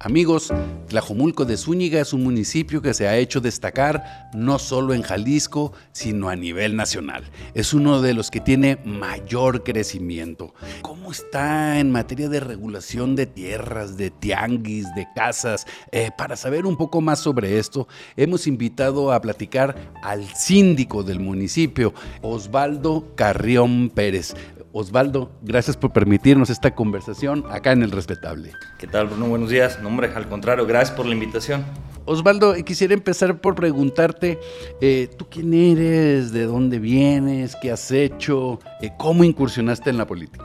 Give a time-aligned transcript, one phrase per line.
[0.00, 0.52] Amigos,
[0.86, 5.72] Tlajomulco de Zúñiga es un municipio que se ha hecho destacar no solo en Jalisco,
[5.90, 7.24] sino a nivel nacional.
[7.52, 10.54] Es uno de los que tiene mayor crecimiento.
[10.82, 15.66] ¿Cómo está en materia de regulación de tierras, de tianguis, de casas?
[15.90, 19.74] Eh, para saber un poco más sobre esto, hemos invitado a platicar
[20.04, 21.92] al síndico del municipio,
[22.22, 24.36] Osvaldo Carrión Pérez.
[24.78, 28.52] Osvaldo, gracias por permitirnos esta conversación acá en El Respetable.
[28.78, 29.26] ¿Qué tal, Bruno?
[29.26, 29.80] Buenos días.
[29.82, 31.64] No, hombre, al contrario, gracias por la invitación.
[32.04, 34.38] Osvaldo, quisiera empezar por preguntarte,
[34.80, 36.30] eh, ¿tú quién eres?
[36.30, 37.56] ¿De dónde vienes?
[37.60, 38.60] ¿Qué has hecho?
[38.80, 40.44] Eh, ¿Cómo incursionaste en la política?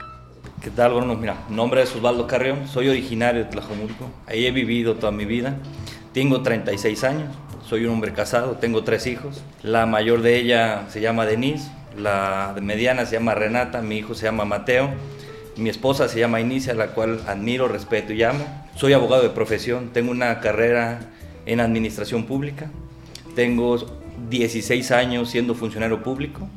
[0.63, 1.13] ¿Qué tal, Bruno?
[1.13, 5.25] Mira, mi nombre es Osvaldo Carrión, soy originario de Tlajomulco, ahí he vivido toda mi
[5.25, 5.57] vida,
[6.11, 7.35] tengo 36 años,
[7.69, 12.55] soy un hombre casado, tengo tres hijos, la mayor de ella se llama Denise, la
[12.61, 14.89] mediana se llama Renata, mi hijo se llama Mateo,
[15.57, 18.45] mi esposa se llama Inicia, la cual admiro, respeto y amo.
[18.75, 20.99] Soy abogado de profesión, tengo una carrera
[21.45, 22.69] en administración pública,
[23.35, 23.77] tengo
[24.29, 26.47] 16 años siendo funcionario público.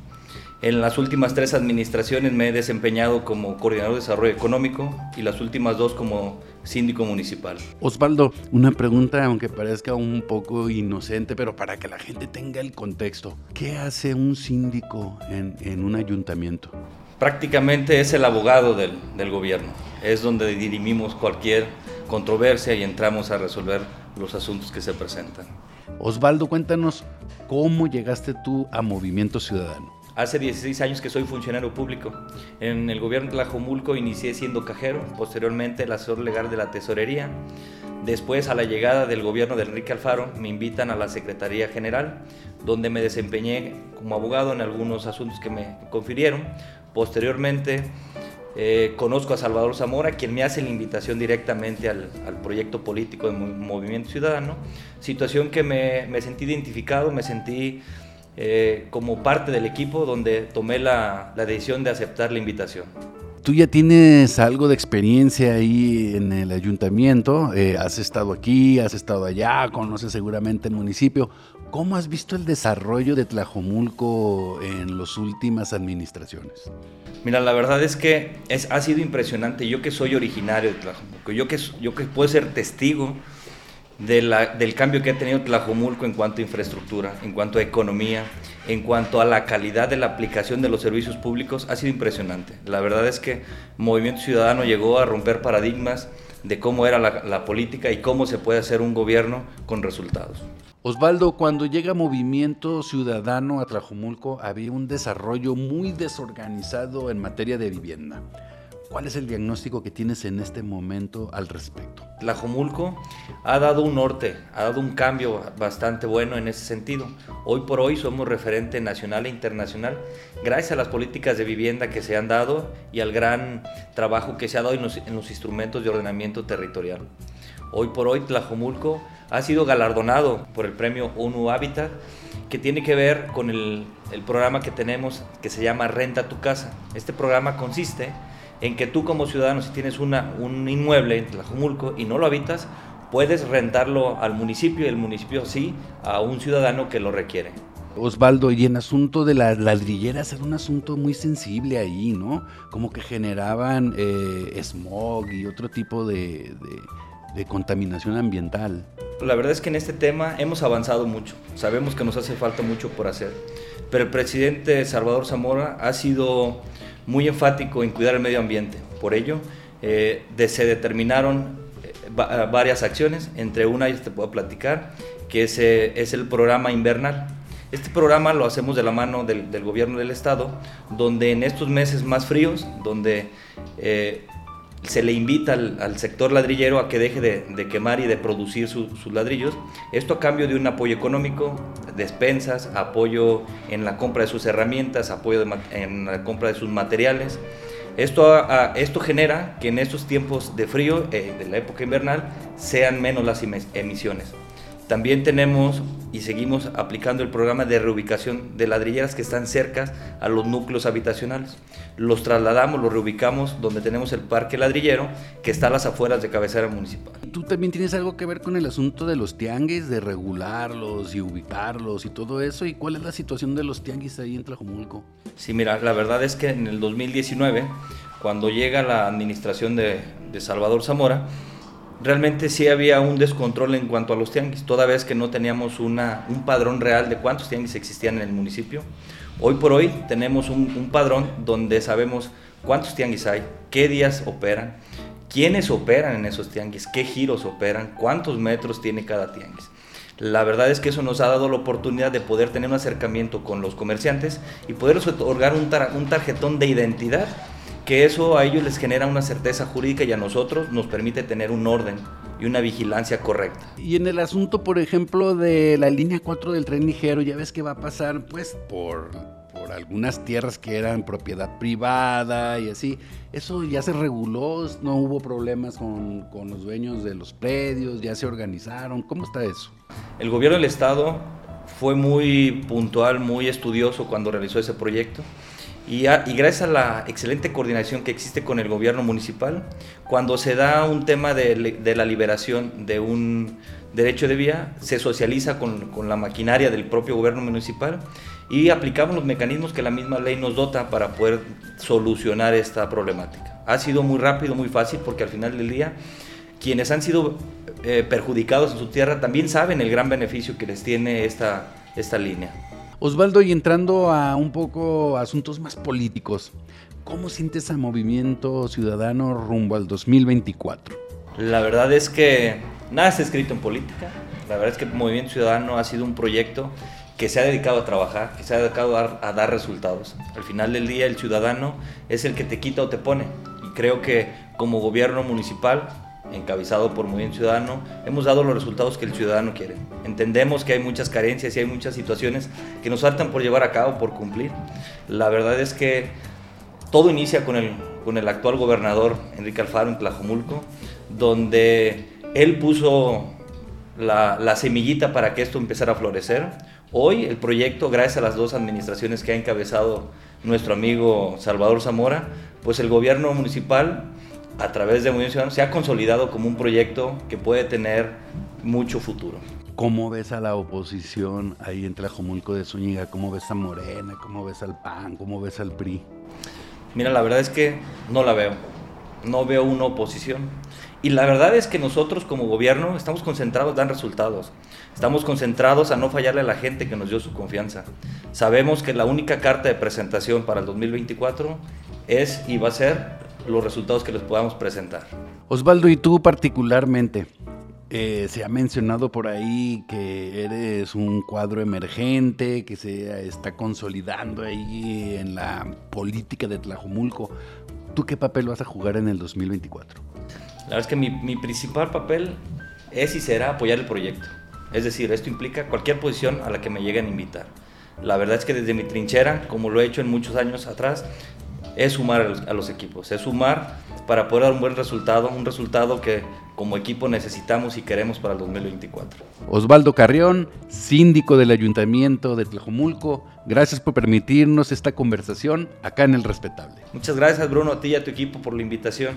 [0.62, 5.38] En las últimas tres administraciones me he desempeñado como coordinador de desarrollo económico y las
[5.42, 7.58] últimas dos como síndico municipal.
[7.80, 12.72] Osvaldo, una pregunta, aunque parezca un poco inocente, pero para que la gente tenga el
[12.72, 13.36] contexto.
[13.52, 16.70] ¿Qué hace un síndico en, un ayuntamiento?
[17.18, 19.68] Prácticamente es el abogado del, del gobierno.
[20.02, 21.66] Es donde dirimimos cualquier
[22.08, 23.82] controversia y entramos a resolver
[24.18, 25.46] los asuntos que se presentan.
[25.98, 27.04] Osvaldo, cuéntanos
[27.46, 29.95] cómo llegaste tú a Movimiento Ciudadano.
[30.16, 32.10] Hace 16 años que soy funcionario público.
[32.58, 37.28] En el gobierno de Tlajomulco inicié siendo cajero, posteriormente el asesor legal de la tesorería.
[38.06, 42.20] Después, a la llegada del gobierno de Enrique Alfaro, me invitan a la Secretaría General,
[42.64, 46.44] donde me desempeñé como abogado en algunos asuntos que me confirieron.
[46.94, 47.82] Posteriormente,
[48.56, 52.08] eh, conozco a Salvador Zamora, quien me hace la invitación directamente al,
[52.42, 54.56] proyecto político de Movimiento Ciudadano,
[54.98, 57.82] situación que me, me sentí identificado, me sentí
[58.36, 62.84] eh, como parte del equipo donde tomé la, decisión de aceptar la invitación.
[63.42, 68.92] Tú ya tienes algo de experiencia ahí en el ayuntamiento, eh, has estado aquí, has
[68.92, 71.30] estado allá, conoces seguramente el municipio.
[71.70, 76.70] ¿Cómo has visto el desarrollo de Tlajomulco en las últimas administraciones?
[77.24, 79.66] Mira, la verdad es que es, ha sido impresionante.
[79.66, 83.16] Yo que soy originario de Tlajomulco, yo que, yo que puedo ser testigo
[83.98, 88.24] del cambio que ha tenido Tlajomulco en cuanto a infraestructura, en cuanto a economía,
[88.68, 92.58] en cuanto a la calidad de la aplicación de los servicios públicos, ha sido impresionante.
[92.66, 93.42] La verdad es que
[93.78, 96.08] Movimiento Ciudadano llegó a romper paradigmas
[96.42, 100.42] de cómo era la, política y cómo se puede hacer un gobierno con resultados.
[100.82, 107.70] Osvaldo, cuando llega Movimiento Ciudadano a Tlajomulco había un desarrollo muy desorganizado en materia de
[107.70, 108.22] vivienda.
[108.90, 112.04] ¿Cuál es el diagnóstico que tienes en este momento al respecto?
[112.20, 112.96] Tlajomulco
[113.42, 117.08] ha dado un norte, ha dado un cambio bastante bueno en ese sentido.
[117.44, 119.98] Hoy por hoy somos referente nacional e internacional
[120.44, 123.64] gracias a las políticas de vivienda que se han dado y al gran
[123.94, 127.00] trabajo que se ha dado en los, instrumentos de ordenamiento territorial.
[127.72, 131.90] Hoy por hoy Tlajomulco ha sido galardonado por el premio ONU Habitat
[132.48, 136.38] que tiene que ver con el, el programa que tenemos que se llama Renta tu
[136.38, 136.72] Casa.
[136.94, 138.12] Este programa consiste
[138.60, 142.26] en que tú como ciudadano, si tienes una, un inmueble en Tlajumulco y no lo
[142.26, 142.68] habitas,
[143.10, 147.52] puedes rentarlo al municipio y el municipio sí a un ciudadano que lo requiere.
[147.98, 152.46] Osvaldo, y en asunto de las ladrilleras era un asunto muy sensible ahí, ¿no?
[152.70, 156.54] Como que generaban eh, smog y otro tipo de,
[157.34, 158.84] de contaminación ambiental.
[159.22, 162.62] La verdad es que en este tema hemos avanzado mucho, sabemos que nos hace falta
[162.62, 163.32] mucho por hacer,
[163.90, 166.60] pero el presidente Salvador Zamora ha sido
[167.06, 168.78] muy enfático en cuidar el medio ambiente.
[169.00, 169.38] Por ello,
[169.82, 174.92] eh, se determinaron eh, varias acciones, entre una te puedo platicar,
[175.28, 177.28] que es, es el programa invernal.
[177.72, 180.50] Este programa lo hacemos de la mano del, gobierno del estado,
[180.90, 183.28] donde en estos meses más fríos, donde
[183.78, 184.24] eh,
[184.88, 189.12] se le invita al, sector ladrillero a que deje de, quemar y de producir sus
[189.12, 189.56] ladrillos.
[189.92, 191.56] Esto a cambio de un apoyo económico,
[191.96, 197.38] despensas, apoyo en la compra de sus herramientas, apoyo en la compra de sus materiales.
[197.96, 203.00] Esto, esto genera que en estos tiempos de frío, eh, de la época invernal, sean
[203.00, 204.34] menos las emisiones.
[204.88, 210.28] También tenemos y seguimos aplicando el programa de reubicación de ladrilleras que están cerca a
[210.28, 211.56] los núcleos habitacionales.
[211.96, 215.08] Los trasladamos, los reubicamos donde tenemos el parque ladrillero
[215.42, 217.12] que está a las afueras de cabecera municipal.
[217.32, 221.20] ¿Tú también tienes algo que ver con el asunto de los tianguis, de regularlos y
[221.20, 222.64] ubicarlos y todo eso?
[222.64, 225.04] ¿Y cuál es la situación de los tianguis ahí en Tlajomulco?
[225.34, 227.64] Sí, mira, la verdad es que en el 2019,
[228.22, 230.00] cuando llega la administración de,
[230.32, 231.26] de Salvador Zamora,
[232.02, 235.80] realmente sí había un descontrol en cuanto a los tianguis, toda vez que no teníamos
[235.80, 238.82] una, un padrón real de cuántos tianguis existían en el municipio.
[239.40, 242.30] Hoy por hoy tenemos un, un padrón donde sabemos
[242.62, 244.76] cuántos tianguis hay, qué días operan,
[245.28, 249.68] quiénes operan en esos tianguis, qué giros operan, cuántos metros tiene cada tianguis.
[250.18, 253.44] La verdad es que eso nos ha dado la oportunidad de poder tener un acercamiento
[253.44, 257.26] con los comerciantes y poder otorgar un, un tarjetón de identidad
[257.86, 261.52] que eso a ellos les genera una certeza jurídica y a nosotros nos permite tener
[261.52, 261.94] un orden
[262.40, 263.64] y una vigilancia correcta.
[263.78, 267.52] Y en el asunto, por ejemplo, de la línea 4 del tren ligero, ya ves
[267.52, 269.12] que va a pasar pues por,
[269.52, 272.98] por algunas tierras que eran propiedad privada y así.
[273.32, 278.16] Eso ya se reguló, no hubo problemas con, con los dueños de los predios, ya
[278.16, 279.02] se organizaron.
[279.02, 279.70] ¿Cómo está eso?
[280.18, 281.20] El gobierno del estado
[281.78, 285.22] fue muy puntual, muy estudioso cuando realizó ese proyecto
[285.88, 289.62] y, gracias a la excelente coordinación que existe con el gobierno municipal,
[290.04, 293.58] cuando se da un tema de, la liberación de un
[293.92, 298.00] derecho de vía, se socializa con, con, la maquinaria del propio gobierno municipal
[298.50, 301.40] y aplicamos los mecanismos que la misma ley nos dota para poder
[301.78, 303.62] solucionar esta problemática.
[303.66, 305.94] Ha sido muy rápido, muy fácil, porque al final del día
[306.60, 307.38] quienes han sido
[307.84, 312.18] eh, perjudicados en su tierra también saben el gran beneficio que les tiene esta, esta
[312.18, 312.52] línea.
[312.98, 316.52] Osvaldo, y entrando a un poco asuntos más políticos,
[317.04, 320.96] ¿cómo sientes a Movimiento Ciudadano rumbo al 2024?
[321.36, 322.56] La verdad es que
[322.90, 324.10] nada está escrito en política.
[324.48, 326.70] La verdad es que Movimiento Ciudadano ha sido un proyecto
[327.18, 330.16] que se ha dedicado a trabajar, que se ha dedicado a, a dar resultados.
[330.34, 331.74] Al final del día el ciudadano
[332.08, 333.24] es el que te quita o te pone.
[333.62, 339.04] Y creo que como gobierno municipal encabezado por Movimiento Ciudadano, hemos dado los resultados que
[339.04, 339.76] el ciudadano quiere.
[340.04, 342.48] Entendemos que hay muchas carencias y hay muchas situaciones
[342.82, 344.50] que nos faltan por llevar a cabo, por cumplir.
[345.08, 346.08] La verdad es que
[346.90, 347.72] todo inicia con el,
[348.04, 350.62] con el actual gobernador Enrique Alfaro en Tlajomulco,
[351.08, 353.32] donde él puso
[353.98, 356.46] la semillita para que esto empezara a florecer.
[356.92, 360.10] Hoy el proyecto, gracias a las dos administraciones que ha encabezado
[360.44, 362.28] nuestro amigo Salvador Zamora,
[362.62, 364.04] pues el gobierno municipal
[364.58, 368.12] a través de Movimiento Ciudadano se ha consolidado como un proyecto que puede tener
[368.62, 369.38] mucho futuro.
[369.74, 373.06] ¿Cómo ves a la oposición ahí en Tlajomulco de Zúñiga?
[373.10, 374.14] ¿Cómo ves a Morena?
[374.22, 375.16] ¿Cómo ves al PAN?
[375.16, 376.00] ¿Cómo ves al PRI?
[376.94, 377.78] Mira, la verdad es que
[378.10, 378.52] no la veo.
[379.22, 380.48] No veo una oposición.
[381.02, 384.50] Y la verdad es que nosotros como gobierno estamos concentrados en dar resultados.
[384.94, 387.84] Estamos concentrados a no fallarle a la gente que nos dio su confianza.
[388.32, 391.58] Sabemos que la única carta de presentación para el 2024
[392.08, 395.06] es y va a ser los resultados que les podamos presentar.
[395.48, 397.26] Osvaldo, y tú particularmente,
[397.88, 404.42] eh, se ha mencionado por ahí que eres un cuadro emergente, que se está consolidando
[404.42, 407.30] ahí en la política de Tlajomulco.
[407.94, 410.02] ¿Tú qué papel vas a jugar en el 2024?
[410.04, 412.34] La verdad es que mi, mi principal papel
[412.90, 414.26] es y será apoyar el proyecto.
[414.72, 417.46] Es decir, esto implica cualquier posición a la que me lleguen a invitar.
[418.02, 421.04] La verdad es que desde mi trinchera, como lo he hecho en muchos años atrás,
[421.76, 426.00] es sumar a los, equipos, es sumar para poder dar un buen resultado, un resultado
[426.00, 426.22] que
[426.54, 429.24] como equipo necesitamos y queremos para el 2024.
[429.48, 436.24] Osvaldo Carrión, síndico del Ayuntamiento de Tlajomulco, gracias por permitirnos esta conversación acá en El
[436.24, 436.82] Respetable.
[436.94, 439.16] Muchas gracias Bruno, a ti y a tu equipo por la invitación.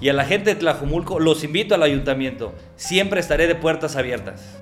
[0.00, 4.58] Y a la gente de Tlajomulco los invito al Ayuntamiento, siempre estaré de puertas abiertas.